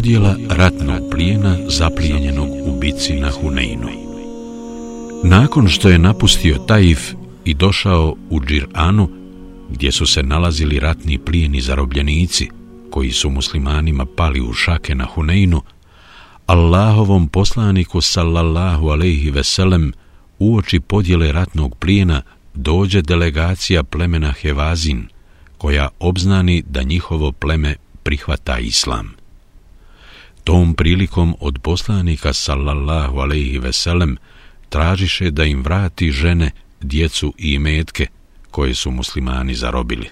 [0.00, 3.88] Podjela ratnog plijena zaplijenjenog u bici na Huneinu
[5.24, 7.12] Nakon što je napustio Taif
[7.44, 9.08] i došao u Džir'anu,
[9.70, 12.48] gdje su se nalazili ratni plijeni zarobljenici,
[12.90, 15.62] koji su muslimanima pali u šake na Huneinu,
[16.46, 19.92] Allahovom poslaniku sallallahu alaihi veselem
[20.38, 22.22] uoči podjele ratnog plijena
[22.54, 25.08] dođe delegacija plemena Hevazin,
[25.58, 29.19] koja obznani da njihovo pleme prihvata islam.
[30.50, 34.16] Tom prilikom od poslanika sallallahu alaihi veselem
[34.68, 36.50] tražiše da im vrati žene,
[36.80, 38.06] djecu i metke
[38.50, 40.08] koje su muslimani zarobili.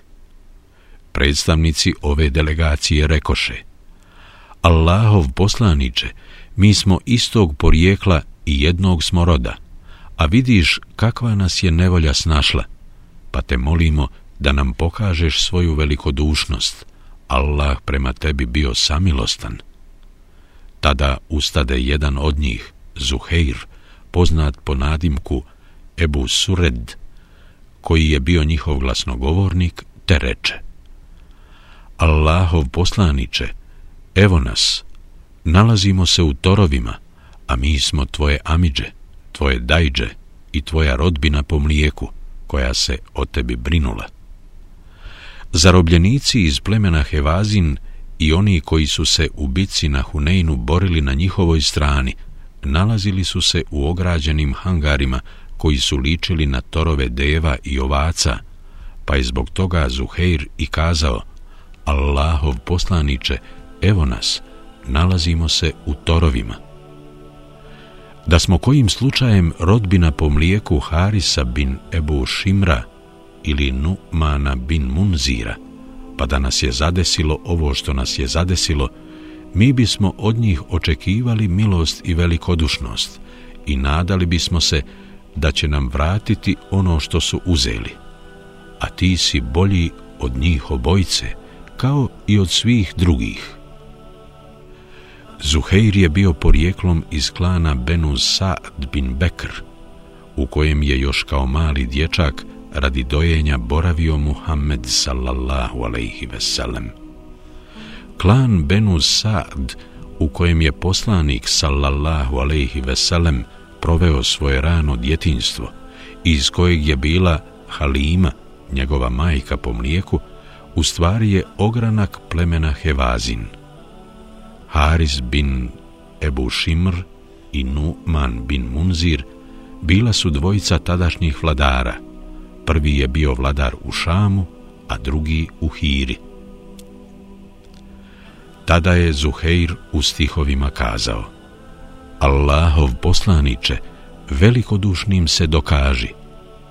[1.12, 3.62] Predstavnici ove delegacije rekoše
[4.62, 6.08] Allahov poslaniče,
[6.56, 9.56] mi smo istog porijekla i jednog smo roda,
[10.16, 12.64] a vidiš kakva nas je nevolja snašla,
[13.30, 14.08] pa te molimo
[14.38, 16.86] da nam pokažeš svoju velikodušnost.
[17.28, 19.67] Allah prema tebi bio samilostan.
[20.80, 23.56] Tada ustade jedan od njih, Zuheir,
[24.10, 25.42] poznat po nadimku
[25.96, 26.92] Ebu Sured,
[27.80, 30.68] koji je bio njihov glasnogovornik, te reče
[31.98, 33.48] Allahov poslaniče,
[34.14, 34.84] evo nas,
[35.44, 36.94] nalazimo se u torovima,
[37.46, 38.92] a mi smo tvoje amidže,
[39.32, 40.08] tvoje dajđe
[40.52, 42.10] i tvoja rodbina po mlijeku,
[42.46, 44.06] koja se o tebi brinula.
[45.52, 47.76] Zarobljenici iz plemena Hevazin
[48.18, 52.14] i oni koji su se u bici na Huneinu borili na njihovoj strani,
[52.62, 55.20] nalazili su se u ograđenim hangarima
[55.56, 58.38] koji su ličili na torove deva i ovaca,
[59.04, 61.22] pa je zbog toga Zuheir i kazao
[61.84, 63.38] Allahov poslaniče,
[63.82, 64.42] evo nas,
[64.86, 66.54] nalazimo se u torovima.
[68.26, 72.82] Da smo kojim slučajem rodbina po mlijeku Harisa bin Ebu Šimra
[73.44, 75.56] ili Numana bin Munzira,
[76.18, 78.88] pa da nas je zadesilo ovo što nas je zadesilo,
[79.54, 83.20] mi bismo od njih očekivali milost i velikodušnost
[83.66, 84.82] i nadali bismo se
[85.36, 87.90] da će nam vratiti ono što su uzeli.
[88.80, 89.90] A ti si bolji
[90.20, 91.26] od njih obojice,
[91.76, 93.54] kao i od svih drugih.
[95.42, 99.62] Zuheir je bio porijeklom iz klana Benu Sa'd bin Bekr,
[100.36, 106.90] u kojem je još kao mali dječak radi dojenja boravio Muhammed sallallahu alaihi veselem.
[108.20, 109.76] Klan Benu Sa'd,
[110.18, 113.44] u kojem je poslanik sallallahu alaihi veselem
[113.80, 115.70] proveo svoje rano djetinstvo,
[116.24, 118.32] iz kojeg je bila Halima,
[118.72, 120.20] njegova majka po mlijeku,
[120.74, 123.44] u stvari je ogranak plemena Hevazin.
[124.68, 125.68] Haris bin
[126.20, 126.94] Ebu Šimr
[127.52, 129.24] i Numan bin Munzir
[129.82, 132.07] bila su dvojica tadašnjih vladara.
[132.68, 134.46] Prvi je bio vladar u Šamu,
[134.88, 136.16] a drugi u Hiri.
[138.64, 141.24] Tada je Zuheir u stihovima kazao
[142.18, 143.76] Allahov poslaniče,
[144.30, 146.08] velikodušnim se dokaži,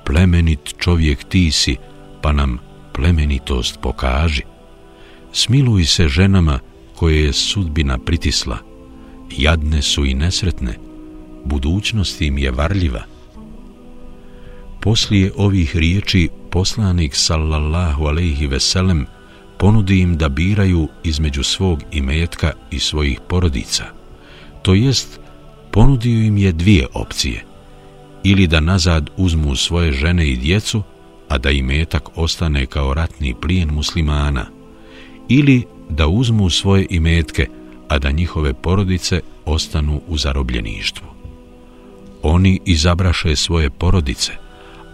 [0.05, 1.75] plemenit čovjek ti si,
[2.21, 2.57] pa nam
[2.93, 4.43] plemenitost pokaži.
[5.33, 6.59] Smiluj se ženama
[6.95, 8.57] koje je sudbina pritisla,
[9.37, 10.77] jadne su i nesretne,
[11.45, 13.16] budućnost im je varljiva.
[14.87, 19.05] Poslije ovih riječi poslanik sallallahu alejhi ve sellem
[19.57, 23.83] ponudi im da biraju između svog imetka i svojih porodica.
[24.61, 25.19] To jest,
[25.71, 27.43] ponudio im je dvije opcije.
[28.23, 30.83] Ili da nazad uzmu svoje žene i djecu,
[31.29, 34.45] a da imetak ostane kao ratni plijen muslimana.
[35.29, 37.47] Ili da uzmu svoje imetke,
[37.87, 41.07] a da njihove porodice ostanu u zarobljeništvu.
[42.23, 44.46] Oni izabraše svoje porodice,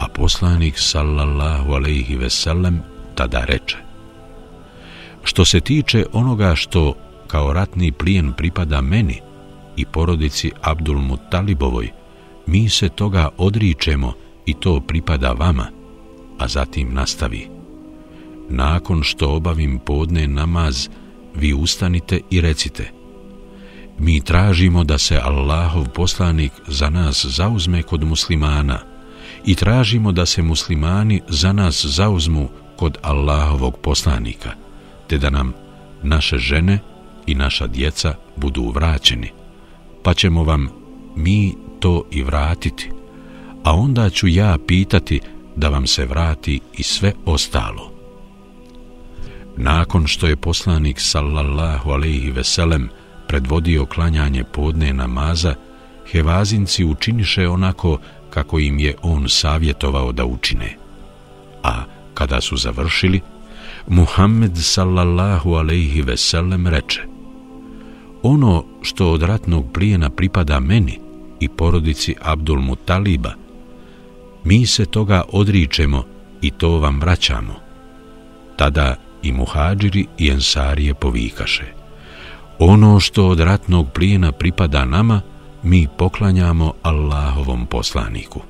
[0.04, 2.84] a poslanik sallallahu alejhi ve sellem
[3.16, 3.78] tada reče:
[5.24, 6.94] Što se tiče onoga što
[7.28, 9.22] kao ratni plijen pripada meni
[9.76, 11.92] i porodici Abdul Muttalibovoj,
[12.48, 14.14] mi se toga odričemo
[14.46, 15.68] i to pripada vama,
[16.40, 17.50] a zatim nastavi.
[18.50, 20.90] Nakon što obavim podne namaz,
[21.36, 22.92] vi ustanite i recite
[24.00, 28.93] Mi tražimo da se Allahov poslanik za nas zauzme kod muslimana
[29.46, 34.52] i tražimo da se muslimani za nas zauzmu kod Allahovog poslanika–
[35.08, 35.54] te da nam
[36.04, 36.80] naše žene
[37.26, 39.32] i naša djeca budu vraćeni,
[40.04, 40.70] pa ćemo vam
[41.16, 42.90] mi to i vratiti,
[43.64, 45.20] a onda ću ja pitati
[45.56, 47.92] da vam se vrati i sve ostalo.
[49.58, 52.90] Nakon što je poslanik sallallahu alaihi veselem
[53.28, 55.56] predvodio klanjanje podne namaza,
[56.12, 58.00] hevazinci učiniše onako
[58.34, 60.78] kako im je on savjetovao da učine.
[61.64, 61.84] A
[62.14, 63.22] kada su završili,
[63.88, 67.14] Muhammed sallallahu alaihi ve sellem reče
[68.24, 71.00] ono što od ratnog plijena pripada meni
[71.40, 73.34] i porodici Abdul Mutaliba,
[74.44, 76.04] mi se toga odričemo
[76.42, 77.54] i to vam vraćamo.
[78.56, 81.66] Tada i muhađiri i ensarije povikaše.
[82.60, 85.22] Ono što od ratnog plijena pripada nama,
[85.64, 88.42] mi poklanjamo Allahovom poslaniku.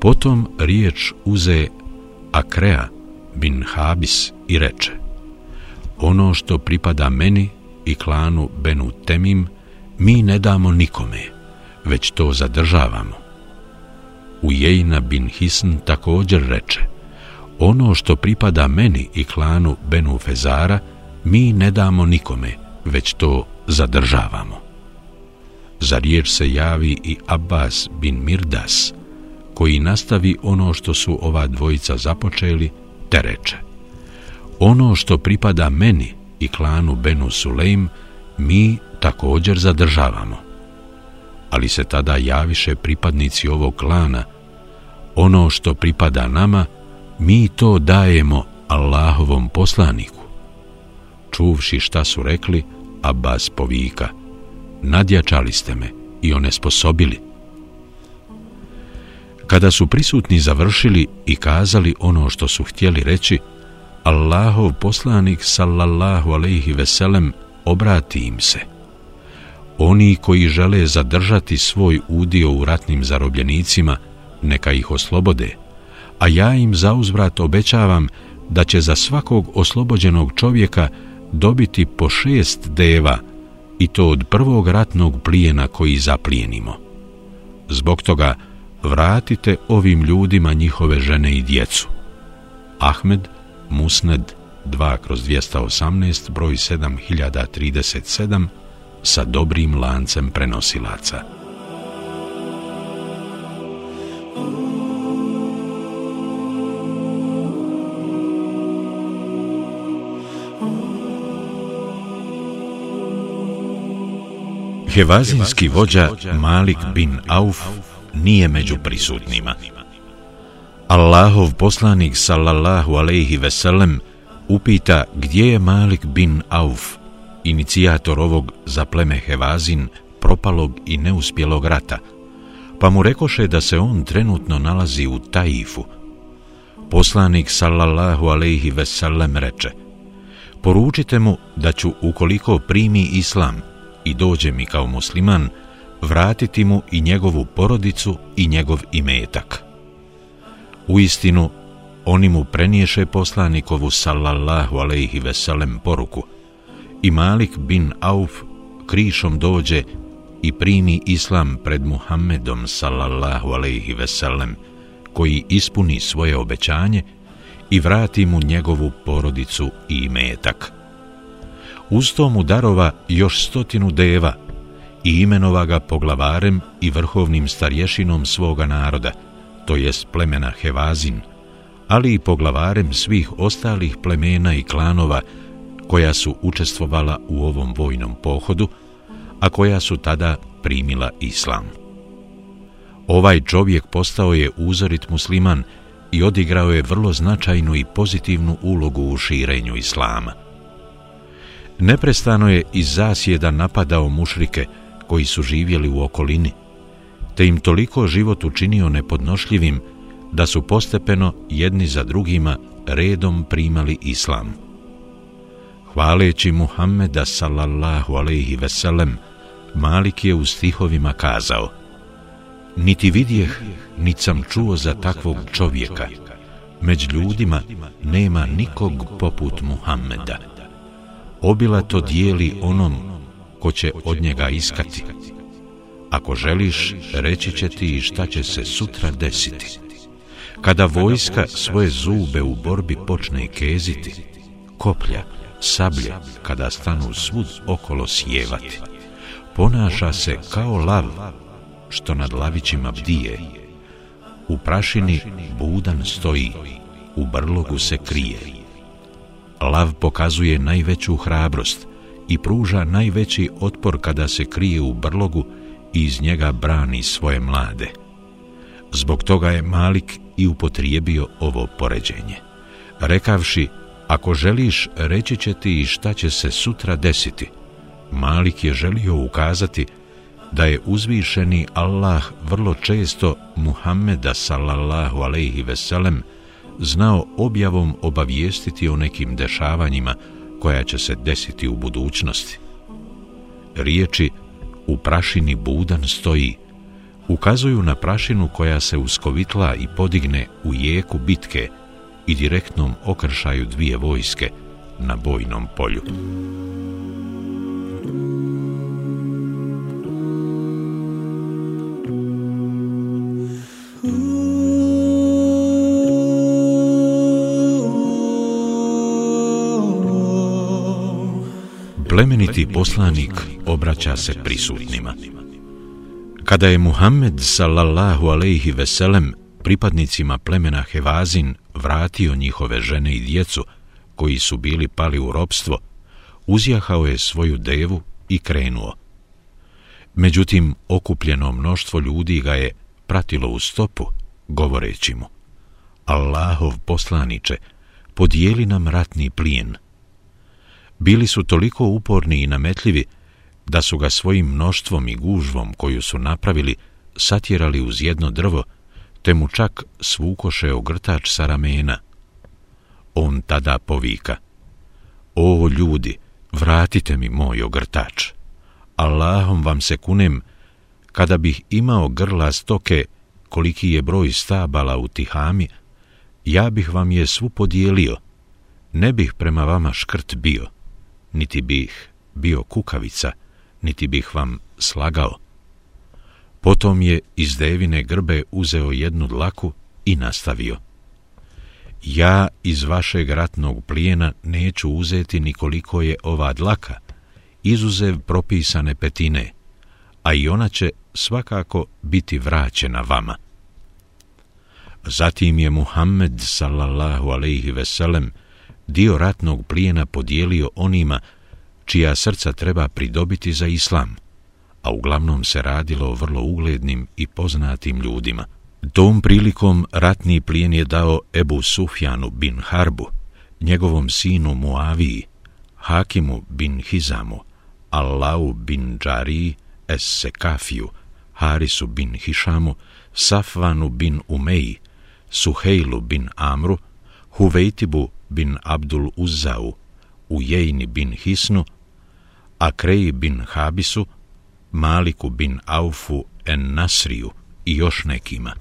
[0.00, 1.66] Potom riječ uze
[2.32, 2.88] Akrea
[3.34, 4.92] bin Habis i reče
[5.98, 7.48] Ono što pripada meni
[7.84, 9.46] i klanu Benu Temim,
[9.98, 11.20] mi ne damo nikome,
[11.84, 13.16] već to zadržavamo.
[14.42, 16.80] Ujejna bin Hisn također reče
[17.58, 20.78] Ono što pripada meni i klanu Benu Fezara,
[21.24, 22.54] mi ne damo nikome,
[22.84, 24.73] već to zadržavamo.
[25.80, 28.92] Za riječ se javi i Abbas bin Mirdas,
[29.54, 32.70] koji nastavi ono što su ova dvojica započeli,
[33.08, 33.56] te reče
[34.60, 37.88] Ono što pripada meni i klanu Benu Sulejm,
[38.38, 40.36] mi također zadržavamo.
[41.50, 44.24] Ali se tada javiše pripadnici ovog klana,
[45.14, 46.66] ono što pripada nama,
[47.18, 50.24] mi to dajemo Allahovom poslaniku.
[51.30, 52.62] Čuvši šta su rekli,
[53.02, 54.08] Abbas povika,
[54.84, 55.90] nadjačali ste me
[56.22, 57.20] i one sposobili.
[59.46, 63.38] Kada su prisutni završili i kazali ono što su htjeli reći,
[64.02, 67.32] Allahov poslanik sallallahu alejhi ve sellem
[67.64, 68.58] obrati im se.
[69.78, 73.96] Oni koji žele zadržati svoj udio u ratnim zarobljenicima,
[74.42, 75.56] neka ih oslobode,
[76.18, 78.08] a ja im za uzvrat obećavam
[78.50, 80.88] da će za svakog oslobođenog čovjeka
[81.32, 83.18] dobiti po šest deva
[83.78, 86.76] i to od prvog ratnog plijena koji zaplijenimo.
[87.68, 88.34] Zbog toga
[88.82, 91.88] vratite ovim ljudima njihove žene i djecu.
[92.78, 93.28] Ahmed
[93.70, 94.32] Musned
[94.66, 98.46] 2 kroz 218 broj 7037
[99.02, 101.43] sa dobrim lancem prenosilaca.
[114.94, 116.08] Hevazinski vođa
[116.40, 117.60] Malik bin Auf
[118.14, 119.54] nije među prisutnima.
[120.88, 124.00] Allahov poslanik sallallahu alejhi ve sellem
[124.48, 126.96] upita gdje je Malik bin Auf,
[127.44, 129.88] inicijator ovog za pleme Hevazin
[130.20, 131.98] propalog i neuspjelog rata,
[132.80, 135.84] pa mu rekoše da se on trenutno nalazi u Taifu.
[136.90, 139.70] Poslanik sallallahu alejhi ve sellem reče:
[140.62, 143.73] Poručite mu da ću ukoliko primi islam
[144.04, 145.48] i dođe mi kao musliman,
[146.02, 149.62] vratiti mu i njegovu porodicu i njegov imetak.
[150.86, 151.50] U istinu,
[152.04, 156.22] oni mu preniješe poslanikovu sallallahu alaihi veselem poruku
[157.02, 158.32] i Malik bin Auf
[158.86, 159.82] krišom dođe
[160.42, 164.56] i primi islam pred Muhammedom sallallahu alaihi veselem
[165.12, 167.02] koji ispuni svoje obećanje
[167.70, 170.72] i vrati mu njegovu porodicu i imetak.
[171.94, 174.34] Uz to mu darova još stotinu deva
[175.04, 179.12] i imenova ga poglavarem i vrhovnim starješinom svoga naroda,
[179.66, 181.20] to jest plemena Hevazin,
[181.88, 185.20] ali i poglavarem svih ostalih plemena i klanova
[185.88, 188.68] koja su učestvovala u ovom vojnom pohodu,
[189.40, 191.64] a koja su tada primila islam.
[193.06, 195.62] Ovaj čovjek postao je uzorit musliman
[196.12, 200.43] i odigrao je vrlo značajnu i pozitivnu ulogu u širenju islama.
[201.78, 204.66] Neprestano je iz zasjeda napadao mušrike
[205.06, 206.52] koji su živjeli u okolini,
[207.34, 209.80] te im toliko život učinio nepodnošljivim
[210.32, 214.54] da su postepeno jedni za drugima redom primali islam.
[215.92, 219.18] Hvaleći Muhammeda sallallahu alaihi veselem,
[219.74, 221.84] Malik je u stihovima kazao
[222.76, 223.62] Niti vidjeh,
[223.98, 226.08] nit sam čuo za takvog čovjeka.
[226.80, 227.62] Među ljudima
[228.02, 230.53] nema nikog poput Muhammeda
[231.44, 232.94] obilato dijeli onom
[233.60, 235.04] ko će od njega iskati.
[236.10, 239.78] Ako želiš, reći će ti šta će se sutra desiti.
[240.60, 244.14] Kada vojska svoje zube u borbi počne keziti,
[244.78, 245.24] koplja,
[245.60, 248.80] sablje, kada stanu svud okolo sjevati,
[249.56, 251.04] ponaša se kao lav
[251.88, 253.38] što nad lavićima bdije.
[254.48, 255.20] U prašini
[255.58, 256.52] budan stoji,
[257.16, 258.38] u brlogu se krije.
[259.60, 261.86] Lav pokazuje najveću hrabrost
[262.28, 265.44] i pruža najveći otpor kada se krije u brlogu
[265.92, 267.88] i iz njega brani svoje mlade.
[268.92, 272.36] Zbog toga je Malik i upotrijebio ovo poređenje.
[273.00, 273.68] Rekavši,
[274.08, 277.50] ako želiš, reći će ti šta će se sutra desiti.
[278.12, 279.86] Malik je želio ukazati
[280.52, 286.22] da je uzvišeni Allah vrlo često Muhammeda sallallahu alejhi ve sellem
[286.78, 290.14] znao objavom obavijestiti o nekim dešavanjima
[290.60, 292.58] koja će se desiti u budućnosti.
[293.74, 294.30] Riječi
[294.86, 296.56] u prašini budan stoji
[297.28, 301.68] ukazuju na prašinu koja se uskovitla i podigne u jeku bitke
[302.26, 304.50] i direktnom okršaju dvije vojske
[304.98, 306.02] na bojnom polju.
[322.14, 323.32] Plemeniti poslanik
[323.66, 325.14] obraća se prisutnima.
[326.44, 333.64] Kada je Muhammed sallallahu alejhi ve sellem pripadnicima plemena Hevazin vratio njihove žene i djecu
[334.14, 335.78] koji su bili pali u ropstvo,
[336.46, 338.94] uzjahao je svoju devu i krenuo.
[340.14, 342.70] Međutim, okupljeno mnoštvo ljudi ga je
[343.06, 344.04] pratilo u stopu,
[344.48, 345.26] govoreći mu
[346.04, 347.56] Allahov poslaniče,
[348.14, 349.76] podijeli nam ratni plijen.
[351.04, 353.04] Bili su toliko uporni i nametljivi
[353.66, 356.76] da su ga svojim mnoštvom i gužvom koju su napravili
[357.16, 358.64] satjerali uz jedno drvo,
[359.22, 361.98] te mu čak svukoše ogrtač sa ramena.
[363.14, 364.36] On tada povika,
[365.34, 366.16] O ljudi,
[366.52, 368.32] vratite mi moj ogrtač.
[368.96, 370.40] Allahom vam se kunem,
[371.12, 373.04] kada bih imao grla stoke
[373.48, 375.68] koliki je broj stabala u tihami,
[376.44, 378.16] ja bih vam je svu podijelio,
[378.92, 380.66] ne bih prema vama škrt bio,
[381.34, 383.32] niti bih bio kukavica,
[383.82, 385.38] niti bih vam slagao.
[386.60, 389.72] Potom je iz devine grbe uzeo jednu dlaku
[390.04, 390.76] i nastavio.
[392.02, 396.94] Ja iz vašeg ratnog plijena neću uzeti nikoliko je ova dlaka,
[397.62, 399.52] izuzev propisane petine,
[400.22, 403.36] a i ona će svakako biti vraćena vama.
[405.04, 408.32] Zatim je Muhammed sallallahu alejhi ve sellem
[408.86, 411.20] dio ratnog plijena podijelio onima
[411.84, 414.16] čija srca treba pridobiti za islam,
[414.82, 418.44] a uglavnom se radilo o vrlo uglednim i poznatim ljudima.
[418.92, 423.06] Tom prilikom ratni plijen je dao Ebu Sufjanu bin Harbu,
[423.60, 425.22] njegovom sinu Muaviji,
[425.76, 427.40] Hakimu bin Hizamu,
[427.90, 429.54] Allahu bin Džari,
[429.88, 430.88] Es Sekafiju,
[431.32, 432.74] Harisu bin Hišamu,
[433.14, 434.76] Safvanu bin Umeji,
[435.30, 436.78] Suhejlu bin Amru,
[437.30, 439.72] Huvejtibu bin Abdul Uzzau,
[440.28, 441.64] Ujejni bin Hisnu,
[442.58, 444.06] Akreji bin Habisu,
[444.72, 447.30] Maliku bin Aufu en Nasriju
[447.64, 448.52] i još nekima.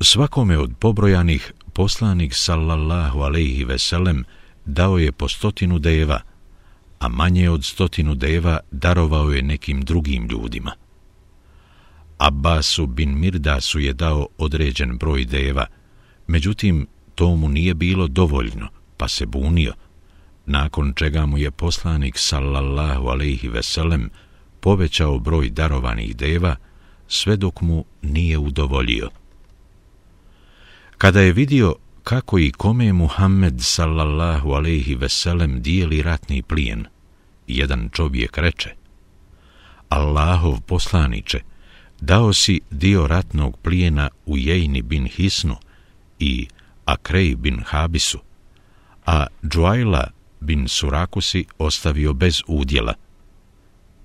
[0.00, 4.24] Svakome od pobrojanih poslanik sallallahu alejhi ve sellem
[4.64, 6.20] dao je po stotinu deva,
[6.98, 10.72] a manje od stotinu deva darovao je nekim drugim ljudima.
[12.18, 15.66] Abbasu bin Mirdasu je dao određen broj deva,
[16.26, 19.72] međutim, to mu nije bilo dovoljno, pa se bunio,
[20.46, 24.10] nakon čega mu je poslanik sallallahu alaihi ve sellem
[24.60, 26.56] povećao broj darovanih deva
[27.08, 29.10] sve dok mu nije udovoljio.
[30.98, 36.86] Kada je vidio kako i kome Muhammed sallallahu alaihi ve sellem dijeli ratni plijen,
[37.46, 38.70] jedan čovjek reče:
[39.88, 41.40] Allahov poslanice,
[42.00, 45.56] dao si dio ratnog plijena u Jejni bin Hisnu
[46.18, 46.46] i
[46.92, 48.18] Akrej bin Habisu,
[49.06, 50.04] a Džuajla
[50.40, 52.94] bin Surakusi ostavio bez udjela.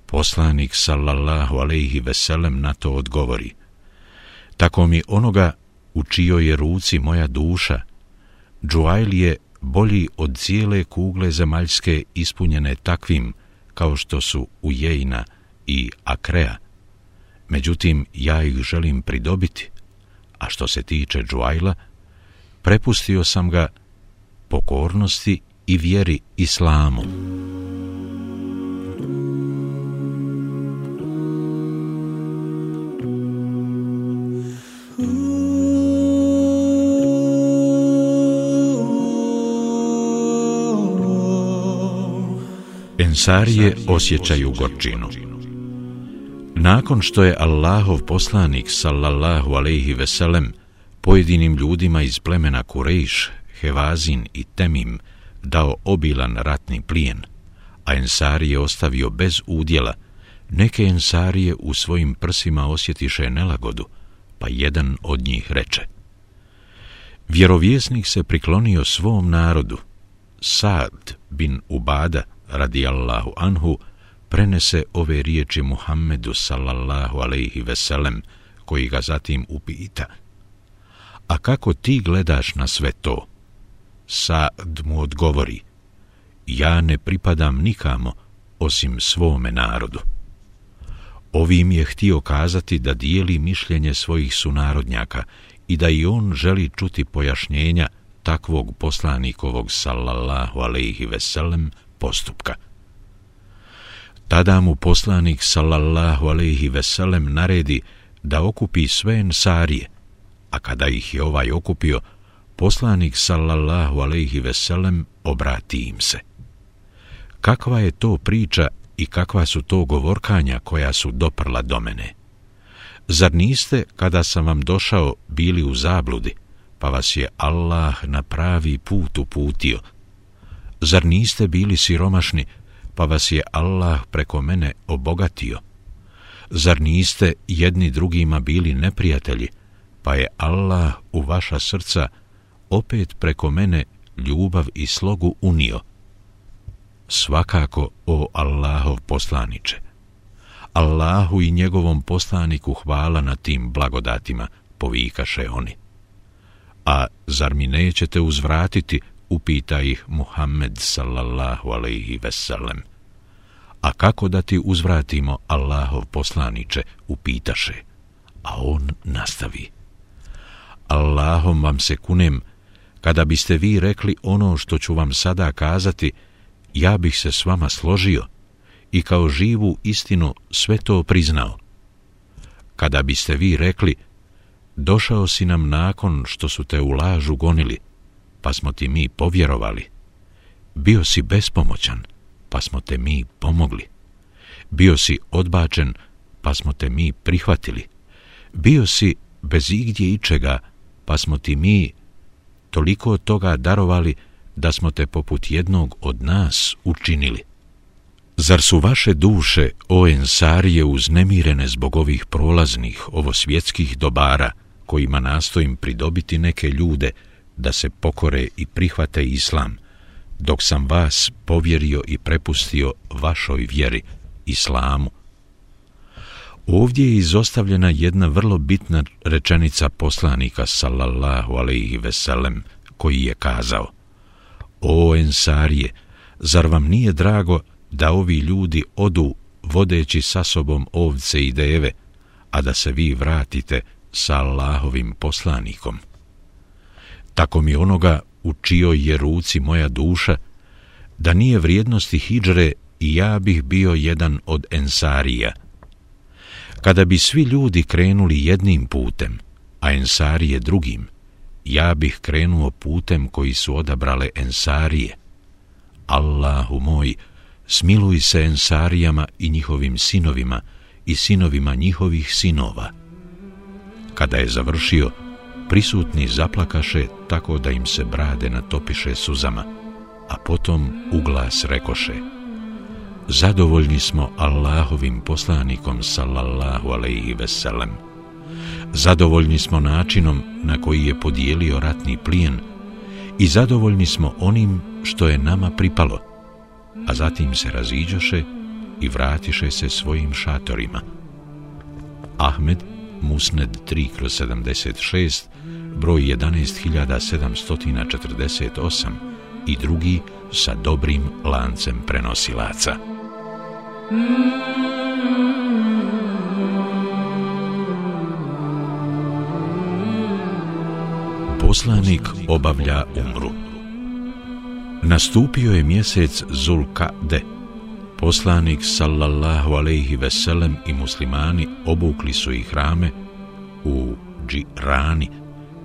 [0.06, 3.54] Poslanik sallallahu alejhi ve sellem na to odgovori:
[4.58, 5.52] Tako mi onoga
[5.94, 7.82] u čijoj je ruci moja duša,
[8.66, 13.34] Džuajl je bolji od cijele kugle zemaljske ispunjene takvim
[13.74, 15.24] kao što su Ujejna
[15.68, 16.58] i Akrea.
[17.50, 19.70] Međutim, ja ih želim pridobiti,
[20.40, 21.76] a što se tiče Džuajla,
[22.62, 23.68] prepustio sam ga
[24.48, 27.02] pokornosti i vjeri islamu.
[42.98, 45.08] Ensarije osjećaju gorčinu.
[46.56, 50.54] Nakon što je Allahov poslanik sallallahu alejhi ve sellem
[51.08, 53.30] pojedinim ljudima iz plemena Kurejš,
[53.62, 55.00] Hevazin i Temim
[55.44, 57.22] dao obilan ratni plijen,
[57.86, 59.94] a Ensarije ostavio bez udjela,
[60.50, 63.86] neke Ensarije u svojim prsima osjetiše nelagodu,
[64.40, 65.82] pa jedan od njih reče.
[67.28, 69.78] Vjerovjesnik se priklonio svom narodu,
[70.42, 73.78] Sad bin Ubada, radijallahu anhu,
[74.30, 78.22] prenese ove riječi Muhammedu sallallahu alaihi veselem,
[78.66, 80.06] koji ga zatim upita.
[81.28, 83.28] A kako ti gledaš na sve to?
[84.08, 85.62] Sad mu odgovori,
[86.48, 88.14] ja ne pripadam nikamo
[88.60, 90.00] osim svome narodu.
[91.34, 95.24] Ovim je htio kazati da dijeli mišljenje svojih sunarodnjaka
[95.68, 97.88] i da i on želi čuti pojašnjenja
[98.24, 102.54] takvog poslanikovog sallallahu alaihi veselem postupka.
[104.28, 107.82] Tada mu poslanik sallallahu alaihi veselem naredi
[108.24, 109.90] da okupi sve ensarije,
[110.58, 112.00] a kada ih je ovaj okupio,
[112.56, 116.20] poslanik sallallahu alaihi veselem obrati im se.
[117.42, 122.14] Kakva je to priča i kakva su to govorkanja koja su doprla do mene?
[123.08, 126.34] Zar niste, kada sam vam došao, bili u zabludi,
[126.80, 129.80] pa vas je Allah na pravi put uputio?
[130.82, 132.46] Zar niste bili siromašni,
[132.96, 135.60] pa vas je Allah preko mene obogatio?
[136.50, 139.48] Zar niste jedni drugima bili neprijatelji,
[140.08, 142.08] pa je Allah u vaša srca
[142.70, 143.84] opet preko mene
[144.18, 145.80] ljubav i slogu unio?
[147.08, 149.82] Svakako, o Allahov poslaniče,
[150.74, 154.48] Allahu i njegovom poslaniku hvala na tim blagodatima,
[154.78, 155.76] povikaše oni.
[156.86, 159.00] A zar mi nećete uzvratiti,
[159.30, 162.84] upita ih Muhammed sallallahu alaihi veselem.
[163.82, 167.84] A kako da ti uzvratimo Allahov poslaniče, upitaše.
[168.44, 169.77] A on nastavi.
[170.88, 172.42] Allahom vam se kunem,
[173.02, 176.12] kada biste vi rekli ono što ću vam sada kazati,
[176.74, 178.26] ja bih se s vama složio
[178.92, 181.58] i kao živu istinu sve to priznao.
[182.76, 183.96] Kada biste vi rekli,
[184.76, 187.78] došao si nam nakon što su te u lažu gonili,
[188.42, 189.86] pa smo ti mi povjerovali.
[190.76, 192.04] Bio si bespomoćan,
[192.50, 193.88] pa smo te mi pomogli.
[194.70, 195.94] Bio si odbačen,
[196.42, 197.88] pa smo te mi prihvatili.
[198.54, 200.60] Bio si bez igdje ičega,
[201.08, 201.92] pa smo ti mi
[202.70, 204.16] toliko toga darovali
[204.56, 207.42] da smo te poput jednog od nas učinili.
[208.38, 214.52] Zar su vaše duše, o ensarije, uznemirene zbog ovih prolaznih, ovo svjetskih dobara,
[214.86, 217.12] kojima nastojim pridobiti neke ljude
[217.58, 219.78] da se pokore i prihvate islam,
[220.40, 224.02] dok sam vas povjerio i prepustio vašoj vjeri,
[224.46, 225.17] islamu?
[226.68, 232.64] Ovdje je izostavljena jedna vrlo bitna rečenica poslanika, sallallahu alaihi veselem,
[232.98, 233.92] koji je kazao
[234.82, 235.90] O ensarije,
[236.40, 237.60] zar vam nije drago
[237.92, 241.92] da ovi ljudi odu vodeći sa sobom ovce i deve,
[242.52, 245.98] a da se vi vratite sa Allahovim poslanikom?
[247.34, 250.36] Tako mi onoga u čijoj je ruci moja duša,
[251.18, 255.52] da nije vrijednosti hijdžre i ja bih bio jedan od ensarija.
[256.88, 259.40] Kada bi svi ljudi krenuli jednim putem,
[259.80, 261.08] a ensarije drugim,
[261.66, 265.16] ja bih krenuo putem koji su odabrale ensarije.
[266.06, 267.16] Allahu moj,
[267.66, 270.62] smiluj se ensarijama i njihovim sinovima
[271.06, 272.92] i sinovima njihovih sinova.
[274.14, 275.12] Kada je završio,
[275.70, 279.66] prisutni zaplakaše tako da im se brade natopiše suzama,
[280.30, 282.37] a potom uglas rekoše
[283.30, 287.90] Zadovoljni smo Allahovim poslanikom sallallahu alaihi veselem.
[288.94, 292.60] Zadovoljni smo načinom na koji je podijelio ratni plijen
[293.40, 296.20] i zadovoljni smo onim što je nama pripalo,
[297.08, 298.44] a zatim se raziđoše
[299.02, 301.02] i vratiše se svojim šatorima.
[302.38, 302.84] Ahmed,
[303.22, 305.46] Musned 3 kroz 76,
[305.96, 309.08] broj 11748
[309.68, 313.17] i drugi sa dobrim lancem prenosilaca.
[314.08, 314.16] Poslanik
[322.48, 323.52] obavlja umru.
[325.04, 327.42] Nastupio je mjesec Zulkade.
[328.18, 333.12] Poslanik sallallahu alejhi ve sellem i muslimani obukli su ih rame
[333.84, 334.16] u
[334.48, 335.30] džirani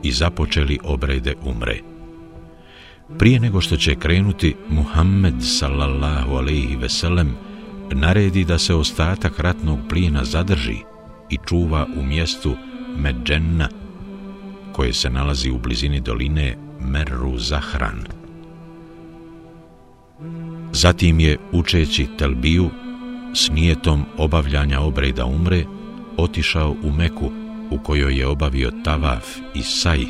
[0.02, 1.80] i započeli obrede umre.
[3.18, 7.37] Prije nego što će krenuti, Muhammed sallallahu alejhi ve sellem
[7.94, 10.76] naredi da se ostatak ratnog plina zadrži
[11.31, 12.57] i čuva u mjestu
[12.96, 13.68] Medženna,
[14.72, 18.05] koje se nalazi u blizini doline Merru Zahran.
[20.72, 22.70] Zatim je, učeći Telbiju,
[23.35, 25.64] s nijetom obavljanja obreda umre,
[26.16, 27.31] otišao u Meku,
[27.70, 30.05] u kojoj je obavio Tavaf i Saj,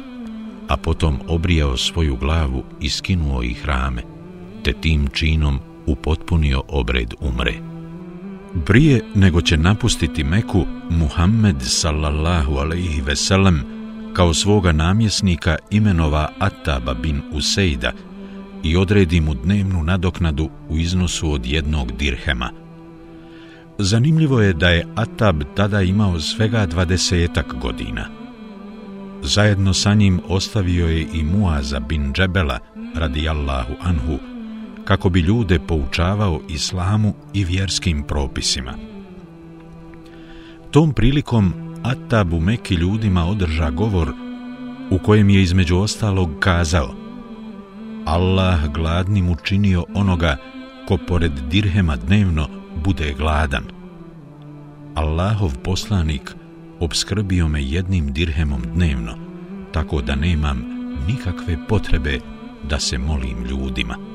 [0.68, 4.02] a potom obrijao svoju glavu i skinuo ih rame,
[4.62, 7.71] te tim činom upotpunio obred umre.
[8.66, 13.62] Prije nego će napustiti Meku, Muhammed sallallahu alaihi veselem
[14.12, 17.92] kao svoga namjesnika imenova Ataba bin Usejda
[18.62, 22.50] i odredi mu dnevnu nadoknadu u iznosu od jednog dirhema.
[23.78, 28.06] Zanimljivo je da je Atab tada imao svega dvadesetak godina.
[29.22, 32.58] Zajedno sa njim ostavio je i Muaza bin Džebela,
[32.94, 34.31] radijallahu anhu,
[34.92, 38.74] kako bi ljude poučavao islamu i vjerskim propisima.
[40.70, 41.52] Tom prilikom
[41.82, 44.12] Atab u Meki ljudima održa govor
[44.90, 46.94] u kojem je između ostalog kazao
[48.04, 50.36] Allah gladnim učinio onoga
[50.88, 52.48] ko pored dirhema dnevno
[52.84, 53.64] bude gladan.
[54.94, 56.34] Allahov poslanik
[56.80, 59.14] obskrbio me jednim dirhemom dnevno,
[59.72, 60.64] tako da nemam
[61.08, 62.18] nikakve potrebe
[62.68, 64.11] da se molim ljudima.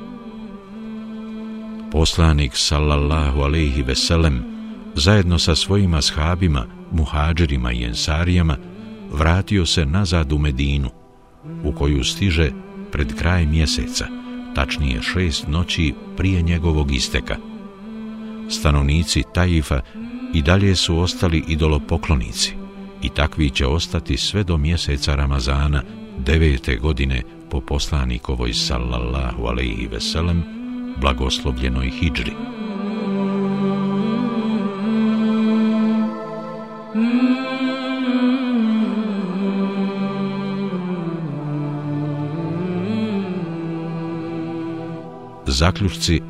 [1.92, 4.44] Poslanik sallallahu alejhi ve sellem
[4.94, 8.56] zajedno sa svojim ashabima, muhadžirima i ensarijama
[9.12, 10.90] vratio se nazad u Medinu,
[11.64, 12.50] u koju stiže
[12.92, 14.06] pred kraj mjeseca,
[14.54, 17.36] tačnije šest noći prije njegovog isteka.
[18.48, 19.80] Stanovnici Tajifa
[20.34, 22.52] i dalje su ostali idolopoklonici
[23.02, 25.82] i takvi će ostati sve do mjeseca Ramazana
[26.18, 30.57] devete godine po poslanikovoj sallallahu alaihi veselem
[31.00, 32.32] blagoslovljenoj hijđri.
[45.46, 46.20] Zaključci,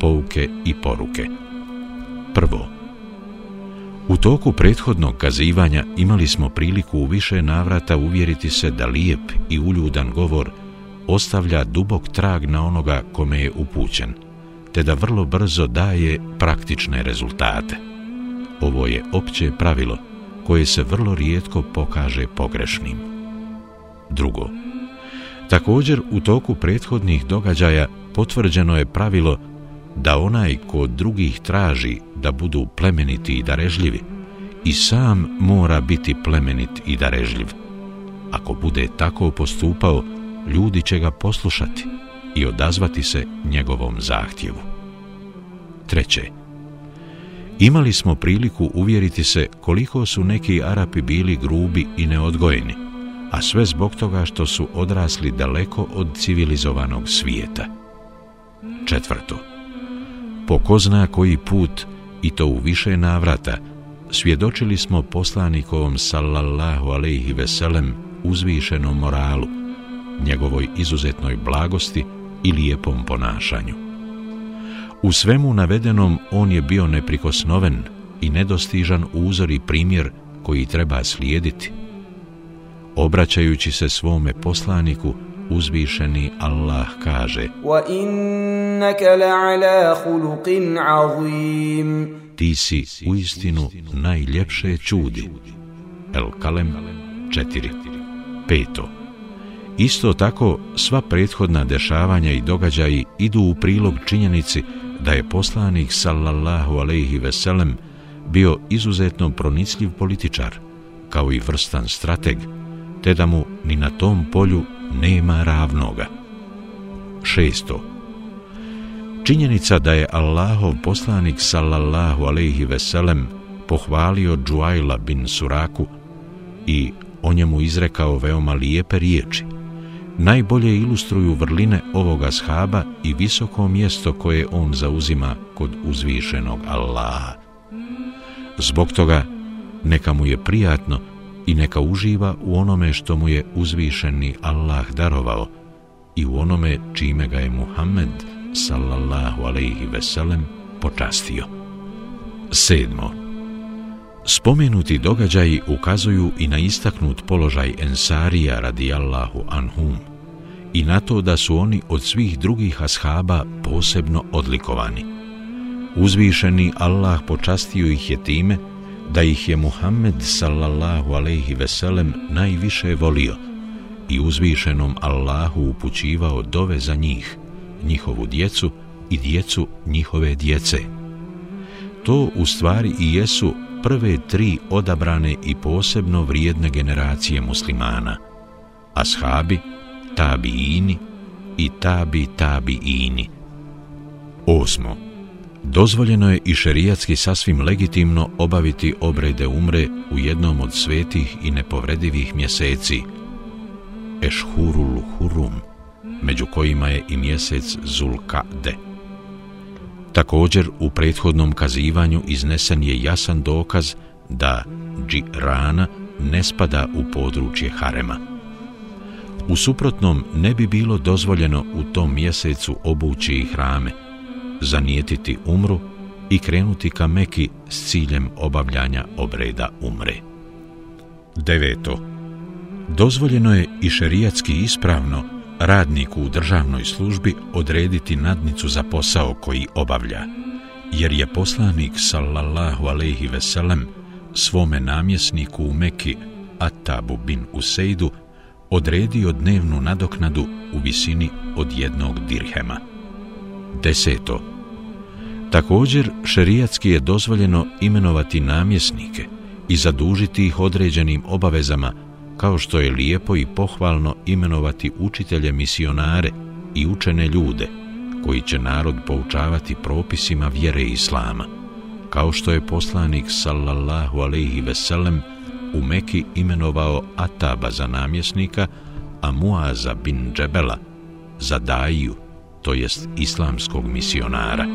[0.00, 1.26] pouke i poruke.
[2.34, 2.78] Prvo,
[4.08, 9.58] U toku prethodnog kazivanja imali smo priliku u više navrata uvjeriti se da lijep i
[9.58, 10.50] uljudan govor
[11.08, 14.14] ostavlja dubok trag na onoga kome je upućen,
[14.72, 17.76] te da vrlo brzo daje praktične rezultate.
[18.60, 19.96] Ovo je opće pravilo
[20.46, 22.96] koje se vrlo rijetko pokaže pogrešnim.
[24.10, 24.48] Drugo,
[25.50, 29.38] također u toku prethodnih događaja potvrđeno je pravilo
[29.96, 34.00] da onaj ko drugih traži da budu plemeniti i darežljivi,
[34.64, 37.46] i sam mora biti plemenit i darežljiv.
[38.32, 40.02] Ako bude tako postupao,
[40.54, 41.84] ljudi će ga poslušati
[42.34, 44.58] i odazvati se njegovom zahtjevu.
[45.86, 46.30] Treće,
[47.58, 52.74] imali smo priliku uvjeriti se koliko su neki Arapi bili grubi i neodgojeni,
[53.30, 57.66] a sve zbog toga što su odrasli daleko od civilizovanog svijeta.
[58.86, 59.38] Četvrto,
[60.46, 61.86] po ko zna koji put
[62.22, 63.56] i to u više navrata
[64.10, 69.57] svjedočili smo poslanikovom sallallahu alejhi ve sellem uzvišenom moralu
[70.26, 72.04] njegovoj izuzetnoj blagosti
[72.44, 73.74] i lijepom ponašanju.
[75.02, 77.82] U svemu navedenom on je bio neprikosnoven
[78.20, 80.10] i nedostižan uzor i primjer
[80.42, 81.72] koji treba slijediti.
[82.96, 85.14] Obraćajući se svome poslaniku
[85.50, 87.48] uzvišeni Allah kaže
[92.36, 95.30] Ti si u istinu najljepše čudi.
[96.14, 96.74] El Kalem
[97.30, 97.70] 4
[98.48, 98.97] Peto
[99.78, 104.62] Isto tako sva prethodna dešavanja i događaji idu u prilog činjenici
[105.00, 107.76] da je poslanik sallallahu alejhi ve sellem
[108.28, 110.58] bio izuzetno pronicljiv političar
[111.10, 112.38] kao i vrstan strateg
[113.02, 114.62] te da mu ni na tom polju
[115.02, 116.06] nema ravnoga.
[117.22, 117.84] Šesto.
[119.24, 123.26] Činjenica da je Allahov poslanik sallallahu alejhi ve sellem
[123.68, 125.86] pohvalio Džuajla bin Suraku
[126.66, 129.44] i o njemu izrekao veoma lijepe riječi,
[130.18, 137.32] najbolje ilustruju vrline ovoga shaba i visoko mjesto koje on zauzima kod uzvišenog Allaha.
[138.58, 139.24] Zbog toga,
[139.84, 141.00] neka mu je prijatno
[141.46, 145.46] i neka uživa u onome što mu je uzvišeni Allah darovao
[146.16, 150.46] i u onome čime ga je Muhammed sallallahu alaihi veselem
[150.80, 151.44] počastio.
[152.50, 153.12] Sedmo.
[154.24, 159.96] Spomenuti događaji ukazuju i na istaknut položaj Ensarija radijallahu anhum
[160.72, 165.04] i na to da su oni od svih drugih ashaba posebno odlikovani.
[165.96, 168.58] Uzvišeni Allah počastio ih je time
[169.14, 173.36] da ih je Muhammed sallallahu alejhi ve sellem najviše volio
[174.08, 177.36] i uzvišenom Allahu upućivao dove za njih,
[177.84, 178.70] njihovu djecu
[179.10, 180.78] i djecu njihove djece.
[182.04, 188.16] To u stvari i jesu prve tri odabrane i posebno vrijedne generacije muslimana.
[188.94, 189.60] Ashabi,
[190.18, 190.98] tabiini
[191.56, 193.28] i tabi tabiini.
[194.46, 194.96] Osmo.
[195.62, 202.34] Dozvoljeno je i šerijatski sasvim legitimno obaviti obrede umre u jednom od svetih i nepovredivih
[202.34, 203.02] mjeseci,
[204.22, 205.54] Ešhurul Hurum,
[206.22, 208.74] među kojima je i mjesec Zulkade.
[210.12, 213.94] Također, u prethodnom kazivanju iznesen je jasan dokaz
[214.28, 214.64] da
[215.08, 215.86] Džirana
[216.20, 218.37] ne spada u područje Harema.
[219.48, 223.90] U suprotnom, ne bi bilo dozvoljeno u tom mjesecu obući i hrame,
[224.60, 225.80] zanijetiti umru
[226.30, 230.14] i krenuti ka Meki s ciljem obavljanja obreda umre.
[231.36, 231.98] Deveto.
[232.88, 235.24] Dozvoljeno je i šerijatski ispravno
[235.58, 240.22] radniku u državnoj službi odrediti nadnicu za posao koji obavlja,
[240.92, 243.86] jer je poslanik sallallahu alaihi veselem
[244.34, 246.16] svome namjesniku u Meki,
[246.58, 248.10] Atabu bin Useidu,
[248.70, 252.80] odredio dnevnu nadoknadu u visini od jednog dirhema.
[253.82, 254.40] Deseto.
[255.50, 259.26] Također, šerijatski je dozvoljeno imenovati namjesnike
[259.68, 261.92] i zadužiti ih određenim obavezama,
[262.36, 266.30] kao što je lijepo i pohvalno imenovati učitelje misionare
[266.74, 267.68] i učene ljude,
[268.24, 271.44] koji će narod poučavati propisima vjere Islama,
[272.10, 275.22] kao što je poslanik sallallahu alaihi veselem
[275.74, 278.66] u Meki imenovao Ataba za namjesnika,
[279.20, 280.78] a Muaza bin Džebela
[281.38, 282.14] za Daju,
[282.62, 284.66] to jest islamskog misionara.